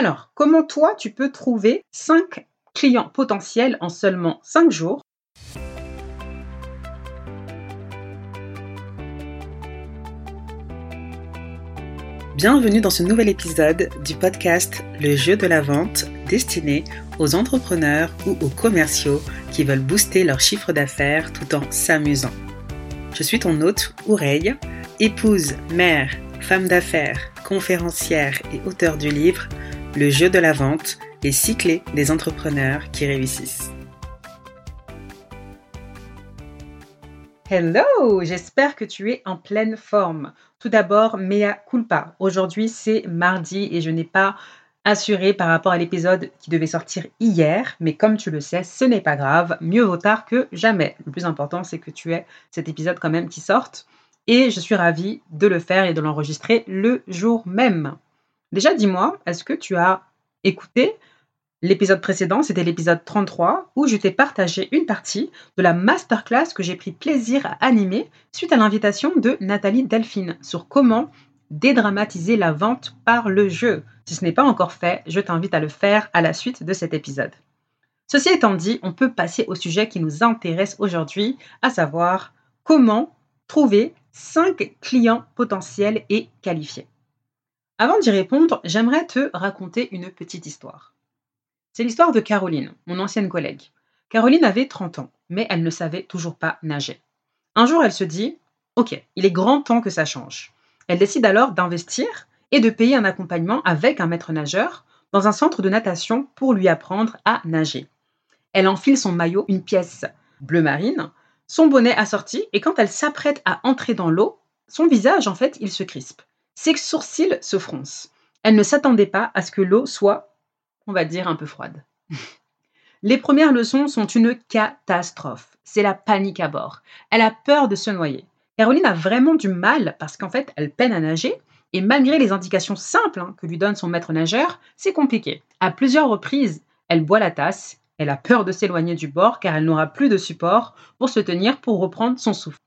Alors, 0.00 0.30
comment 0.34 0.62
toi, 0.62 0.94
tu 0.96 1.10
peux 1.10 1.32
trouver 1.32 1.82
5 1.90 2.46
clients 2.72 3.10
potentiels 3.12 3.76
en 3.80 3.88
seulement 3.88 4.38
5 4.44 4.70
jours? 4.70 5.02
Bienvenue 12.36 12.80
dans 12.80 12.90
ce 12.90 13.02
nouvel 13.02 13.28
épisode 13.28 13.88
du 14.04 14.14
podcast 14.14 14.84
Le 15.00 15.16
jeu 15.16 15.36
de 15.36 15.48
la 15.48 15.60
vente 15.60 16.04
destiné 16.28 16.84
aux 17.18 17.34
entrepreneurs 17.34 18.14
ou 18.24 18.36
aux 18.40 18.50
commerciaux 18.50 19.20
qui 19.50 19.64
veulent 19.64 19.80
booster 19.80 20.22
leur 20.22 20.38
chiffre 20.38 20.72
d'affaires 20.72 21.32
tout 21.32 21.56
en 21.56 21.68
s'amusant. 21.72 22.30
Je 23.14 23.24
suis 23.24 23.40
ton 23.40 23.60
hôte, 23.62 23.96
Oureille, 24.06 24.54
épouse, 25.00 25.56
mère, 25.74 26.12
femme 26.40 26.68
d'affaires, 26.68 27.32
conférencière 27.42 28.40
et 28.54 28.60
auteur 28.64 28.96
du 28.96 29.08
livre 29.08 29.48
Le 29.96 30.10
jeu 30.10 30.28
de 30.28 30.38
la 30.38 30.52
vente, 30.52 30.98
les 31.22 31.32
cyclés 31.32 31.82
des 31.94 32.10
entrepreneurs 32.10 32.90
qui 32.92 33.06
réussissent. 33.06 33.72
Hello, 37.50 38.22
j'espère 38.22 38.76
que 38.76 38.84
tu 38.84 39.10
es 39.10 39.22
en 39.24 39.36
pleine 39.36 39.76
forme. 39.76 40.32
Tout 40.58 40.68
d'abord, 40.68 41.16
mea 41.16 41.54
culpa. 41.68 42.14
Aujourd'hui, 42.18 42.68
c'est 42.68 43.04
mardi 43.08 43.68
et 43.72 43.80
je 43.80 43.90
n'ai 43.90 44.04
pas 44.04 44.36
assuré 44.84 45.32
par 45.32 45.48
rapport 45.48 45.72
à 45.72 45.78
l'épisode 45.78 46.30
qui 46.38 46.50
devait 46.50 46.66
sortir 46.66 47.06
hier, 47.18 47.74
mais 47.80 47.94
comme 47.94 48.18
tu 48.18 48.30
le 48.30 48.40
sais, 48.40 48.64
ce 48.64 48.84
n'est 48.84 49.00
pas 49.00 49.16
grave, 49.16 49.56
mieux 49.60 49.82
vaut 49.82 49.96
tard 49.96 50.26
que 50.26 50.48
jamais. 50.52 50.96
Le 51.06 51.12
plus 51.12 51.24
important, 51.24 51.64
c'est 51.64 51.78
que 51.78 51.90
tu 51.90 52.12
aies 52.12 52.26
cet 52.50 52.68
épisode 52.68 52.98
quand 52.98 53.10
même 53.10 53.30
qui 53.30 53.40
sorte 53.40 53.86
et 54.26 54.50
je 54.50 54.60
suis 54.60 54.74
ravie 54.74 55.22
de 55.30 55.46
le 55.46 55.58
faire 55.58 55.86
et 55.86 55.94
de 55.94 56.00
l'enregistrer 56.02 56.64
le 56.68 57.02
jour 57.08 57.42
même. 57.46 57.96
Déjà, 58.52 58.74
dis-moi, 58.74 59.18
est-ce 59.26 59.44
que 59.44 59.52
tu 59.52 59.76
as 59.76 60.02
écouté 60.44 60.96
l'épisode 61.62 62.00
précédent, 62.00 62.42
c'était 62.42 62.64
l'épisode 62.64 63.04
33, 63.04 63.72
où 63.76 63.86
je 63.86 63.96
t'ai 63.96 64.10
partagé 64.10 64.68
une 64.72 64.86
partie 64.86 65.30
de 65.56 65.62
la 65.62 65.74
masterclass 65.74 66.54
que 66.54 66.62
j'ai 66.62 66.76
pris 66.76 66.92
plaisir 66.92 67.46
à 67.46 67.64
animer 67.64 68.10
suite 68.32 68.52
à 68.52 68.56
l'invitation 68.56 69.12
de 69.16 69.36
Nathalie 69.40 69.84
Delphine 69.84 70.36
sur 70.40 70.68
comment 70.68 71.10
dédramatiser 71.50 72.36
la 72.36 72.52
vente 72.52 72.96
par 73.04 73.28
le 73.28 73.48
jeu. 73.48 73.82
Si 74.04 74.14
ce 74.14 74.24
n'est 74.24 74.32
pas 74.32 74.44
encore 74.44 74.72
fait, 74.72 75.02
je 75.06 75.20
t'invite 75.20 75.54
à 75.54 75.60
le 75.60 75.68
faire 75.68 76.08
à 76.12 76.20
la 76.20 76.32
suite 76.32 76.62
de 76.62 76.72
cet 76.72 76.94
épisode. 76.94 77.32
Ceci 78.06 78.30
étant 78.30 78.54
dit, 78.54 78.78
on 78.82 78.92
peut 78.92 79.12
passer 79.12 79.44
au 79.48 79.54
sujet 79.54 79.88
qui 79.88 80.00
nous 80.00 80.22
intéresse 80.22 80.76
aujourd'hui, 80.78 81.36
à 81.60 81.70
savoir 81.70 82.32
comment 82.64 83.16
trouver 83.48 83.94
5 84.12 84.76
clients 84.80 85.24
potentiels 85.34 86.04
et 86.08 86.28
qualifiés. 86.42 86.86
Avant 87.80 88.00
d'y 88.00 88.10
répondre, 88.10 88.60
j'aimerais 88.64 89.06
te 89.06 89.30
raconter 89.32 89.94
une 89.94 90.10
petite 90.10 90.46
histoire. 90.46 90.94
C'est 91.72 91.84
l'histoire 91.84 92.10
de 92.10 92.18
Caroline, 92.18 92.74
mon 92.86 92.98
ancienne 92.98 93.28
collègue. 93.28 93.62
Caroline 94.08 94.44
avait 94.44 94.66
30 94.66 94.98
ans, 94.98 95.12
mais 95.28 95.46
elle 95.48 95.62
ne 95.62 95.70
savait 95.70 96.02
toujours 96.02 96.34
pas 96.34 96.58
nager. 96.64 97.00
Un 97.54 97.66
jour, 97.66 97.84
elle 97.84 97.92
se 97.92 98.02
dit 98.02 98.36
Ok, 98.74 99.00
il 99.14 99.24
est 99.24 99.30
grand 99.30 99.62
temps 99.62 99.80
que 99.80 99.90
ça 99.90 100.04
change. 100.04 100.52
Elle 100.88 100.98
décide 100.98 101.24
alors 101.24 101.52
d'investir 101.52 102.26
et 102.50 102.58
de 102.58 102.68
payer 102.68 102.96
un 102.96 103.04
accompagnement 103.04 103.62
avec 103.62 104.00
un 104.00 104.08
maître 104.08 104.32
nageur 104.32 104.84
dans 105.12 105.28
un 105.28 105.32
centre 105.32 105.62
de 105.62 105.68
natation 105.68 106.26
pour 106.34 106.54
lui 106.54 106.66
apprendre 106.66 107.16
à 107.24 107.42
nager. 107.44 107.86
Elle 108.54 108.66
enfile 108.66 108.98
son 108.98 109.12
maillot, 109.12 109.44
une 109.46 109.62
pièce 109.62 110.04
bleu 110.40 110.62
marine, 110.62 111.12
son 111.46 111.68
bonnet 111.68 111.94
assorti, 111.94 112.44
et 112.52 112.60
quand 112.60 112.80
elle 112.80 112.88
s'apprête 112.88 113.40
à 113.44 113.60
entrer 113.62 113.94
dans 113.94 114.10
l'eau, 114.10 114.40
son 114.66 114.88
visage, 114.88 115.28
en 115.28 115.36
fait, 115.36 115.56
il 115.60 115.70
se 115.70 115.84
crispe. 115.84 116.22
Ses 116.60 116.76
sourcils 116.76 117.38
se 117.40 117.56
froncent. 117.56 118.10
Elle 118.42 118.56
ne 118.56 118.64
s'attendait 118.64 119.06
pas 119.06 119.30
à 119.34 119.42
ce 119.42 119.52
que 119.52 119.62
l'eau 119.62 119.86
soit, 119.86 120.34
on 120.88 120.92
va 120.92 121.04
dire, 121.04 121.28
un 121.28 121.36
peu 121.36 121.46
froide. 121.46 121.84
Les 123.04 123.16
premières 123.16 123.52
leçons 123.52 123.86
sont 123.86 124.06
une 124.06 124.36
catastrophe. 124.36 125.56
C'est 125.62 125.84
la 125.84 125.94
panique 125.94 126.40
à 126.40 126.48
bord. 126.48 126.82
Elle 127.10 127.20
a 127.20 127.30
peur 127.30 127.68
de 127.68 127.76
se 127.76 127.92
noyer. 127.92 128.24
Caroline 128.56 128.86
a 128.86 128.92
vraiment 128.92 129.36
du 129.36 129.46
mal 129.46 129.94
parce 130.00 130.16
qu'en 130.16 130.30
fait, 130.30 130.52
elle 130.56 130.72
peine 130.72 130.90
à 130.90 130.98
nager 130.98 131.40
et 131.74 131.80
malgré 131.80 132.18
les 132.18 132.32
indications 132.32 132.74
simples 132.74 133.20
hein, 133.20 133.36
que 133.40 133.46
lui 133.46 133.56
donne 133.56 133.76
son 133.76 133.86
maître 133.86 134.12
nageur, 134.12 134.58
c'est 134.76 134.92
compliqué. 134.92 135.44
À 135.60 135.70
plusieurs 135.70 136.08
reprises, 136.08 136.64
elle 136.88 137.04
boit 137.04 137.20
la 137.20 137.30
tasse, 137.30 137.80
elle 137.98 138.10
a 138.10 138.16
peur 138.16 138.44
de 138.44 138.50
s'éloigner 138.50 138.96
du 138.96 139.06
bord 139.06 139.38
car 139.38 139.54
elle 139.54 139.64
n'aura 139.64 139.86
plus 139.86 140.08
de 140.08 140.16
support 140.16 140.74
pour 140.98 141.08
se 141.08 141.20
tenir 141.20 141.60
pour 141.60 141.78
reprendre 141.78 142.18
son 142.18 142.32
souffle. 142.32 142.58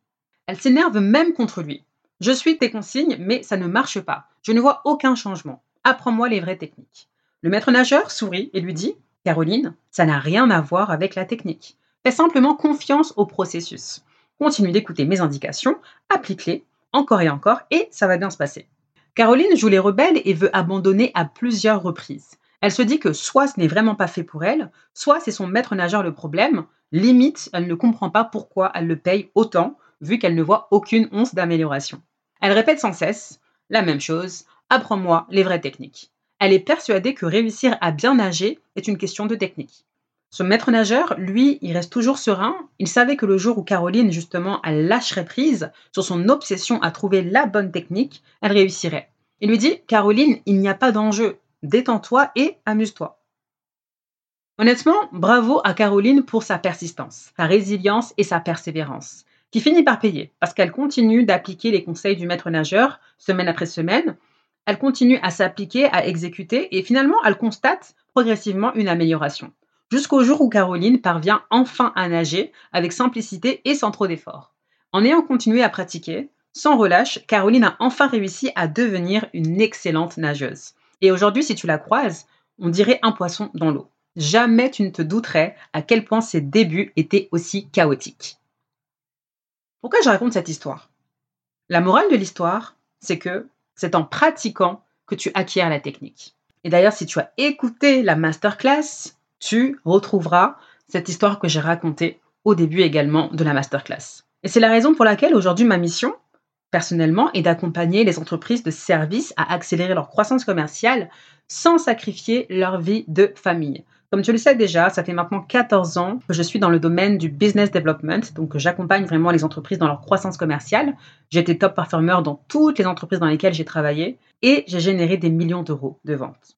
Elle 0.47 0.61
s'énerve 0.61 0.97
même 0.99 1.33
contre 1.33 1.61
lui. 1.61 1.83
Je 2.21 2.31
suis 2.31 2.59
tes 2.59 2.69
consignes, 2.69 3.17
mais 3.19 3.41
ça 3.41 3.57
ne 3.57 3.65
marche 3.65 3.99
pas. 3.99 4.25
Je 4.43 4.51
ne 4.51 4.61
vois 4.61 4.81
aucun 4.85 5.15
changement. 5.15 5.63
Apprends-moi 5.83 6.29
les 6.29 6.39
vraies 6.39 6.55
techniques. 6.55 7.09
Le 7.41 7.49
maître 7.49 7.71
nageur 7.71 8.11
sourit 8.11 8.51
et 8.53 8.61
lui 8.61 8.75
dit 8.75 8.93
Caroline, 9.25 9.73
ça 9.89 10.05
n'a 10.05 10.19
rien 10.19 10.51
à 10.51 10.61
voir 10.61 10.91
avec 10.91 11.15
la 11.15 11.25
technique. 11.25 11.77
Fais 12.03 12.11
simplement 12.11 12.53
confiance 12.53 13.11
au 13.17 13.25
processus. 13.25 14.03
Continue 14.37 14.71
d'écouter 14.71 15.05
mes 15.05 15.19
indications, 15.19 15.77
applique-les 16.09 16.63
encore 16.93 17.21
et 17.21 17.29
encore 17.29 17.61
et 17.71 17.87
ça 17.89 18.05
va 18.05 18.17
bien 18.17 18.29
se 18.29 18.37
passer. 18.37 18.67
Caroline 19.15 19.57
joue 19.57 19.69
les 19.69 19.79
rebelles 19.79 20.21
et 20.23 20.35
veut 20.35 20.55
abandonner 20.55 21.09
à 21.15 21.25
plusieurs 21.25 21.81
reprises. 21.81 22.37
Elle 22.61 22.71
se 22.71 22.83
dit 22.83 22.99
que 22.99 23.13
soit 23.13 23.47
ce 23.47 23.59
n'est 23.59 23.67
vraiment 23.67 23.95
pas 23.95 24.05
fait 24.05 24.23
pour 24.23 24.43
elle, 24.43 24.69
soit 24.93 25.21
c'est 25.21 25.31
son 25.31 25.47
maître 25.47 25.73
nageur 25.73 26.03
le 26.03 26.13
problème. 26.13 26.65
Limite, 26.91 27.49
elle 27.51 27.65
ne 27.65 27.73
comprend 27.73 28.11
pas 28.11 28.25
pourquoi 28.25 28.71
elle 28.75 28.85
le 28.85 28.95
paye 28.95 29.31
autant, 29.33 29.79
vu 30.01 30.19
qu'elle 30.19 30.35
ne 30.35 30.43
voit 30.43 30.67
aucune 30.69 31.09
once 31.11 31.33
d'amélioration. 31.33 31.99
Elle 32.41 32.53
répète 32.53 32.79
sans 32.79 32.94
cesse 32.94 33.40
la 33.69 33.81
même 33.81 34.02
chose 34.02 34.46
apprends-moi 34.69 35.28
les 35.29 35.44
vraies 35.44 35.62
techniques. 35.62 36.12
Elle 36.40 36.53
est 36.53 36.59
persuadée 36.59 37.13
que 37.13 37.25
réussir 37.25 37.78
à 37.81 37.91
bien 37.91 38.16
nager 38.16 38.59
est 38.75 38.88
une 38.88 38.97
question 38.97 39.28
de 39.28 39.35
technique. 39.35 39.85
Ce 40.31 40.44
maître 40.44 40.72
nageur, 40.72 41.13
lui, 41.18 41.59
il 41.62 41.74
reste 41.74 41.91
toujours 41.91 42.18
serein. 42.18 42.56
Il 42.79 42.88
savait 42.88 43.18
que 43.18 43.25
le 43.25 43.38
jour 43.38 43.57
où 43.57 43.63
Caroline, 43.63 44.12
justement, 44.12 44.62
elle 44.63 44.88
lâcherait 44.88 45.25
prise 45.25 45.72
sur 45.91 46.06
son 46.06 46.29
obsession 46.29 46.81
à 46.81 46.90
trouver 46.90 47.22
la 47.22 47.46
bonne 47.46 47.72
technique, 47.72 48.24
elle 48.41 48.53
réussirait. 48.53 49.09
Il 49.41 49.50
lui 49.50 49.58
dit 49.58 49.81
Caroline, 49.88 50.40
il 50.46 50.59
n'y 50.59 50.69
a 50.69 50.73
pas 50.73 50.94
d'enjeu. 50.94 51.38
Détends-toi 51.63 52.31
et 52.35 52.56
amuse-toi. 52.66 53.19
Honnêtement, 54.58 55.09
bravo 55.12 55.59
à 55.66 55.73
Caroline 55.73 56.23
pour 56.23 56.44
sa 56.44 56.58
persistance, 56.58 57.31
sa 57.35 57.46
résilience 57.46 58.13
et 58.18 58.23
sa 58.23 58.40
persévérance, 58.40 59.25
qui 59.51 59.62
finit 59.62 59.84
par 59.84 60.00
payer, 60.00 60.31
parce 60.39 60.53
qu'elle 60.53 60.72
continue 60.72 61.23
d'appliquer 61.23 61.72
les 61.72 61.84
conseils 61.84 62.16
du 62.16 62.25
maître 62.25 62.50
nageur 62.50 63.00
semaine 63.17 63.47
après 63.47 63.66
semaine, 63.66 64.17
elle 64.66 64.79
continue 64.79 65.19
à 65.22 65.29
s'appliquer, 65.29 65.85
à 65.85 66.07
exécuter, 66.07 66.78
et 66.78 66.84
finalement, 66.84 67.17
elle 67.25 67.38
constate 67.38 67.95
progressivement 68.13 68.73
une 68.73 68.88
amélioration 68.88 69.51
jusqu'au 69.91 70.23
jour 70.23 70.41
où 70.41 70.50
Caroline 70.50 71.01
parvient 71.01 71.44
enfin 71.50 71.91
à 71.95 72.07
nager 72.07 72.51
avec 72.72 72.94
simplicité 72.94 73.61
et 73.66 73.75
sans 73.75 73.91
trop 73.91 74.07
d'efforts. 74.07 74.53
En 74.94 75.03
ayant 75.03 75.22
continué 75.22 75.61
à 75.61 75.69
pratiquer, 75.69 76.29
sans 76.53 76.78
relâche, 76.78 77.19
Caroline 77.28 77.66
a 77.66 77.75
enfin 77.79 78.07
réussi 78.07 78.51
à 78.56 78.67
devenir 78.67 79.25
une 79.34 79.61
excellente 79.61 80.17
nageuse. 80.17 80.72
Et 81.01 81.11
aujourd'hui, 81.11 81.44
si 81.44 81.56
tu 81.56 81.67
la 81.67 81.78
croises, 81.78 82.25
on 82.59 82.69
dirait 82.69 83.00
un 83.03 83.11
poisson 83.11 83.50
dans 83.53 83.72
l'eau. 83.72 83.88
Jamais 84.16 84.69
tu 84.72 84.84
ne 84.84 84.90
te 84.90 85.01
douterais 85.01 85.56
à 85.73 85.81
quel 85.81 86.03
point 86.03 86.22
ses 86.22 86.41
débuts 86.41 86.91
étaient 86.97 87.29
aussi 87.31 87.69
chaotiques. 87.69 88.38
Pourquoi 89.81 89.99
je 90.03 90.09
raconte 90.09 90.33
cette 90.33 90.47
histoire? 90.47 90.89
La 91.67 91.81
morale 91.81 92.09
de 92.11 92.15
l'histoire, 92.15 92.75
c'est 92.99 93.17
que 93.17 93.47
c'est 93.75 93.95
en 93.95 94.03
pratiquant 94.03 94.83
que 95.07 95.15
tu 95.15 95.31
acquiers 95.33 95.67
la 95.67 95.79
technique. 95.79 96.35
Et 96.63 96.69
d'ailleurs, 96.69 96.93
si 96.93 97.07
tu 97.07 97.19
as 97.19 97.31
écouté 97.37 98.03
la 98.03 98.15
masterclass, 98.15 99.15
tu 99.39 99.79
retrouveras 99.83 100.57
cette 100.87 101.09
histoire 101.09 101.39
que 101.39 101.47
j'ai 101.47 101.59
racontée 101.59 102.19
au 102.43 102.53
début 102.53 102.81
également 102.81 103.29
de 103.29 103.43
la 103.43 103.53
masterclass. 103.53 104.23
Et 104.43 104.47
c'est 104.47 104.59
la 104.59 104.69
raison 104.69 104.93
pour 104.93 105.05
laquelle 105.05 105.33
aujourd'hui 105.33 105.65
ma 105.65 105.77
mission, 105.77 106.13
personnellement, 106.69 107.31
est 107.33 107.41
d'accompagner 107.41 108.03
les 108.03 108.19
entreprises 108.19 108.61
de 108.61 108.71
services 108.71 109.33
à 109.35 109.51
accélérer 109.51 109.95
leur 109.95 110.09
croissance 110.09 110.45
commerciale 110.45 111.09
sans 111.47 111.79
sacrifier 111.79 112.45
leur 112.49 112.79
vie 112.79 113.03
de 113.07 113.34
famille. 113.35 113.84
Comme 114.11 114.23
tu 114.23 114.34
le 114.34 114.37
sais 114.37 114.55
déjà, 114.55 114.90
ça 114.90 115.05
fait 115.05 115.13
maintenant 115.13 115.40
14 115.40 115.97
ans 115.97 116.19
que 116.28 116.34
je 116.34 116.41
suis 116.41 116.59
dans 116.59 116.69
le 116.69 116.79
domaine 116.79 117.17
du 117.17 117.29
business 117.29 117.72
development, 117.72 118.34
donc 118.35 118.58
j'accompagne 118.58 119.05
vraiment 119.05 119.31
les 119.31 119.46
entreprises 119.46 119.78
dans 119.78 119.87
leur 119.87 120.02
croissance 120.02 120.35
commerciale. 120.35 120.97
Été 121.31 121.58
top 121.58 121.75
performer 121.75 122.17
dans 122.22 122.43
toutes 122.49 122.78
les 122.78 122.87
entreprises 122.87 123.22
dans 123.22 123.28
lesquelles 123.28 123.53
j'ai 123.53 123.63
travaillé 123.63 124.19
et 124.41 124.66
j'ai 124.67 124.81
généré 124.81 125.16
des 125.16 125.29
millions 125.29 125.63
d'euros 125.63 125.97
de 126.03 126.13
ventes. 126.13 126.58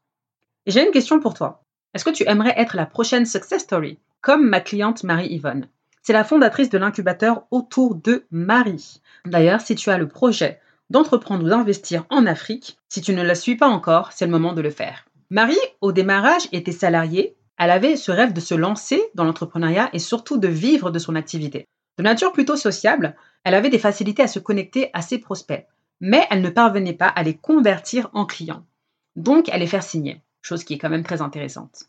J'ai 0.66 0.84
une 0.84 0.92
question 0.92 1.20
pour 1.20 1.36
toi. 1.36 1.64
Est-ce 1.94 2.04
que 2.04 2.10
tu 2.10 2.28
aimerais 2.28 2.56
être 2.58 2.76
la 2.76 2.88
prochaine 2.88 3.28
success 3.28 3.62
story, 3.62 4.00
comme 4.22 4.50
ma 4.50 4.60
cliente 4.60 5.04
Marie-Yvonne? 5.04 5.68
C'est 6.02 6.14
la 6.14 6.24
fondatrice 6.24 6.72
de 6.72 6.80
l'incubateur 6.80 7.44
autour 7.52 7.94
de 7.94 8.26
Marie. 8.32 9.00
D'ailleurs, 9.26 9.62
si 9.62 9.76
tu 9.76 9.92
as 9.92 10.00
le 10.00 10.08
projet 10.08 10.60
d'entreprendre 10.90 11.46
ou 11.46 11.50
d'investir 11.50 12.06
en 12.10 12.26
Afrique, 12.26 12.80
si 12.90 13.02
tu 13.02 13.14
ne 13.14 13.22
la 13.22 13.36
suis 13.36 13.58
pas 13.58 13.68
encore, 13.68 14.12
c'est 14.12 14.26
le 14.26 14.32
moment 14.32 14.54
de 14.54 14.62
le 14.62 14.72
faire. 14.72 15.06
Marie, 15.30 15.56
au 15.82 15.92
démarrage, 15.92 16.48
était 16.52 16.72
salariée. 16.72 17.36
Elle 17.58 17.72
avait 17.72 17.96
ce 17.96 18.12
rêve 18.12 18.34
de 18.34 18.40
se 18.40 18.56
lancer 18.56 19.02
dans 19.16 19.24
l'entrepreneuriat 19.24 19.90
et 19.94 20.00
surtout 20.00 20.38
de 20.38 20.48
vivre 20.48 20.92
de 20.92 21.00
son 21.00 21.16
activité. 21.16 21.68
De 21.98 22.04
nature 22.04 22.32
plutôt 22.32 22.56
sociable, 22.56 23.16
elle 23.44 23.54
avait 23.54 23.70
des 23.70 23.80
facilités 23.80 24.24
à 24.24 24.28
se 24.28 24.40
connecter 24.40 24.90
à 24.94 25.02
ses 25.02 25.20
prospects, 25.20 25.68
mais 26.00 26.26
elle 26.32 26.42
ne 26.42 26.50
parvenait 26.50 26.94
pas 26.94 27.08
à 27.08 27.24
les 27.24 27.38
convertir 27.38 28.10
en 28.14 28.26
clients. 28.26 28.66
Donc, 29.16 29.50
elle 29.52 29.60
les 29.60 29.68
faire 29.68 29.84
signer. 29.84 30.22
chose 30.42 30.64
qui 30.64 30.74
est 30.74 30.78
quand 30.78 30.90
même 30.90 31.04
très 31.04 31.22
intéressante. 31.22 31.86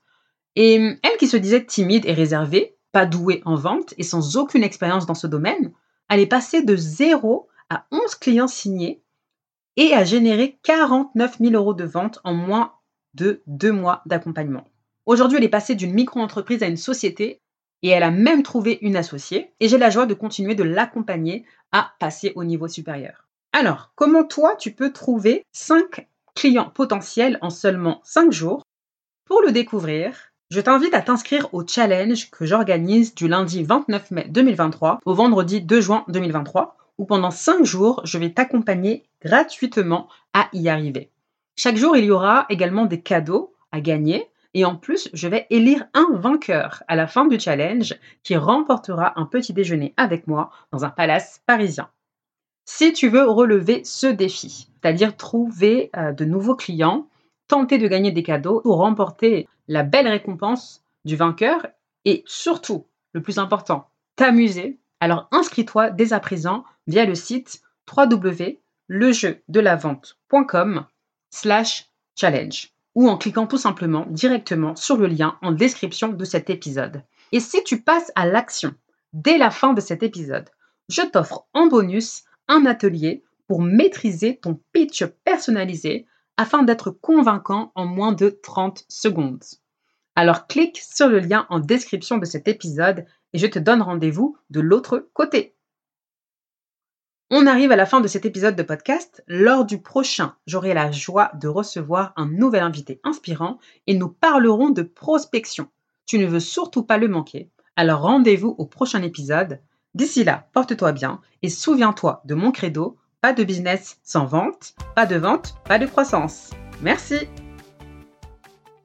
Et 0.56 0.75
elle 0.75 1.16
qui 1.19 1.26
se 1.26 1.37
disait 1.37 1.64
timide 1.64 2.06
et 2.06 2.12
réservée, 2.12 2.76
pas 2.93 3.06
douée 3.06 3.43
en 3.44 3.56
vente 3.56 3.94
et 3.99 4.05
sans 4.05 4.37
aucune 4.37 4.62
expérience 4.62 5.06
dans 5.06 5.14
ce 5.14 5.26
domaine, 5.26 5.72
elle 6.08 6.20
est 6.20 6.26
passée 6.26 6.62
de 6.62 6.76
0 6.76 7.49
à 7.70 7.87
11 7.90 8.14
clients 8.16 8.46
signés 8.46 9.02
et 9.76 9.94
a 9.94 10.05
généré 10.05 10.58
49 10.62 11.38
000 11.40 11.55
euros 11.55 11.75
de 11.75 11.84
vente 11.84 12.20
en 12.22 12.34
moins 12.34 12.75
de 13.14 13.43
deux 13.46 13.72
mois 13.72 14.02
d'accompagnement. 14.06 14.64
Aujourd'hui, 15.06 15.36
elle 15.36 15.44
est 15.44 15.48
passée 15.48 15.74
d'une 15.74 15.92
micro-entreprise 15.92 16.62
à 16.62 16.66
une 16.66 16.78
société 16.78 17.40
et 17.82 17.88
elle 17.88 18.02
a 18.02 18.10
même 18.10 18.42
trouvé 18.42 18.78
une 18.80 18.96
associée 18.96 19.52
et 19.60 19.68
j'ai 19.68 19.76
la 19.76 19.90
joie 19.90 20.06
de 20.06 20.14
continuer 20.14 20.54
de 20.54 20.62
l'accompagner 20.62 21.44
à 21.72 21.92
passer 21.98 22.32
au 22.36 22.44
niveau 22.44 22.68
supérieur. 22.68 23.28
Alors, 23.52 23.92
comment 23.96 24.24
toi, 24.24 24.56
tu 24.56 24.72
peux 24.72 24.92
trouver 24.92 25.44
5 25.52 26.08
clients 26.34 26.70
potentiels 26.70 27.38
en 27.42 27.50
seulement 27.50 28.00
5 28.04 28.32
jours? 28.32 28.62
Pour 29.26 29.42
le 29.42 29.52
découvrir, 29.52 30.32
je 30.50 30.60
t'invite 30.60 30.94
à 30.94 31.02
t'inscrire 31.02 31.52
au 31.52 31.66
challenge 31.66 32.30
que 32.30 32.46
j'organise 32.46 33.14
du 33.14 33.28
lundi 33.28 33.62
29 33.62 34.10
mai 34.10 34.26
2023 34.30 35.00
au 35.04 35.14
vendredi 35.14 35.60
2 35.60 35.80
juin 35.82 36.04
2023 36.08 36.76
où 36.96 37.04
pendant 37.04 37.30
5 37.30 37.64
jours, 37.64 38.00
je 38.04 38.16
vais 38.16 38.30
t'accompagner 38.30 39.04
gratuitement 39.22 40.08
à 40.32 40.48
y 40.54 40.68
arriver. 40.70 41.10
Chaque 41.56 41.76
jour, 41.76 41.96
il 41.96 42.04
y 42.04 42.10
aura 42.10 42.46
également 42.48 42.86
des 42.86 43.02
cadeaux 43.02 43.52
à 43.70 43.80
gagner 43.80 44.28
et 44.54 44.64
en 44.64 44.76
plus, 44.76 45.10
je 45.12 45.28
vais 45.28 45.46
élire 45.50 45.86
un 45.94 46.06
vainqueur 46.12 46.84
à 46.86 46.94
la 46.94 47.08
fin 47.08 47.26
du 47.26 47.40
challenge 47.40 47.96
qui 48.22 48.36
remportera 48.36 49.18
un 49.20 49.26
petit 49.26 49.52
déjeuner 49.52 49.92
avec 49.96 50.28
moi 50.28 50.50
dans 50.70 50.84
un 50.84 50.90
palace 50.90 51.42
parisien. 51.44 51.90
Si 52.64 52.92
tu 52.92 53.08
veux 53.08 53.28
relever 53.28 53.82
ce 53.84 54.06
défi, 54.06 54.68
c'est-à-dire 54.80 55.16
trouver 55.16 55.90
euh, 55.96 56.12
de 56.12 56.24
nouveaux 56.24 56.54
clients, 56.54 57.08
tenter 57.48 57.78
de 57.78 57.88
gagner 57.88 58.12
des 58.12 58.22
cadeaux 58.22 58.62
ou 58.64 58.74
remporter 58.74 59.48
la 59.68 59.82
belle 59.82 60.08
récompense 60.08 60.82
du 61.04 61.16
vainqueur 61.16 61.66
et 62.04 62.22
surtout, 62.26 62.86
le 63.12 63.22
plus 63.22 63.38
important, 63.38 63.88
t'amuser, 64.16 64.78
alors 65.00 65.28
inscris-toi 65.32 65.90
dès 65.90 66.12
à 66.12 66.20
présent 66.20 66.64
via 66.86 67.04
le 67.04 67.14
site 67.14 67.60
www.lejeudelavente.com 67.94 70.86
slash 71.30 71.90
challenge 72.16 72.74
ou 72.94 73.08
en 73.08 73.17
cliquant 73.17 73.46
tout 73.46 73.58
simplement 73.58 74.06
directement 74.08 74.76
sur 74.76 74.96
le 74.96 75.06
lien 75.06 75.37
en 75.43 75.52
description 75.52 76.08
de 76.08 76.25
cet 76.25 76.50
épisode. 76.50 77.02
Et 77.32 77.41
si 77.41 77.62
tu 77.64 77.82
passes 77.82 78.12
à 78.14 78.26
l'action 78.26 78.75
dès 79.12 79.38
la 79.38 79.50
fin 79.50 79.73
de 79.73 79.81
cet 79.81 80.02
épisode, 80.02 80.49
je 80.88 81.02
t'offre 81.02 81.46
en 81.55 81.67
bonus 81.67 82.25
un 82.49 82.67
atelier 82.67 83.25
pour 83.46 83.62
maîtriser 83.62 84.38
ton 84.38 84.61
pitch 84.73 85.05
personnalisé 85.25 86.06
afin 86.37 86.62
d'être 86.62 86.91
convaincant 86.91 87.73
en 87.75 87.87
moins 87.87 88.12
de 88.12 88.29
30 88.43 88.85
secondes. 88.88 89.44
Alors 90.17 90.47
clique 90.47 90.79
sur 90.79 91.08
le 91.08 91.19
lien 91.19 91.47
en 91.49 91.58
description 91.58 92.19
de 92.19 92.25
cet 92.25 92.49
épisode 92.49 93.06
et 93.32 93.38
je 93.38 93.47
te 93.47 93.58
donne 93.58 93.82
rendez-vous 93.82 94.37
de 94.50 94.61
l'autre 94.61 95.08
côté. 95.12 95.53
On 97.31 97.47
arrive 97.47 97.73
à 97.73 97.76
la 97.76 97.87
fin 97.87 98.00
de 98.00 98.09
cet 98.09 98.26
épisode 98.26 98.55
de 98.55 98.62
podcast. 98.62 99.25
Lors 99.26 99.65
du 99.65 99.81
prochain, 99.81 100.35
j'aurai 100.47 100.75
la 100.75 100.91
joie 100.91 101.31
de 101.41 101.49
recevoir 101.49 102.12
un 102.17 102.26
nouvel 102.26 102.62
invité 102.62 103.00
inspirant 103.03 103.59
et 103.87 103.94
nous 103.94 104.09
parlerons 104.09 104.71
de 104.71 104.82
prospection. 104.82 105.69
Tu 106.06 106.19
ne 106.19 106.26
veux 106.26 106.41
surtout 106.41 106.82
pas 106.82 106.99
le 106.99 107.09
manquer. 107.09 107.50
Alors 107.76 108.03
rendez-vous 108.03 108.55
au 108.59 108.67
prochain 108.67 109.03
épisode. 109.03 109.61
D'ici 109.94 110.23
là, 110.23 110.49
porte-toi 110.53 110.93
bien 110.93 111.21
et 111.43 111.49
souviens-toi 111.49 112.23
de 112.26 112.35
mon 112.35 112.53
credo, 112.53 112.99
pas 113.21 113.32
de 113.32 113.43
business 113.43 113.99
sans 114.03 114.26
vente, 114.26 114.75
pas 114.94 115.06
de 115.06 115.17
vente, 115.17 115.55
pas 115.65 115.79
de 115.79 115.87
croissance. 115.87 116.50
Merci. 116.82 117.21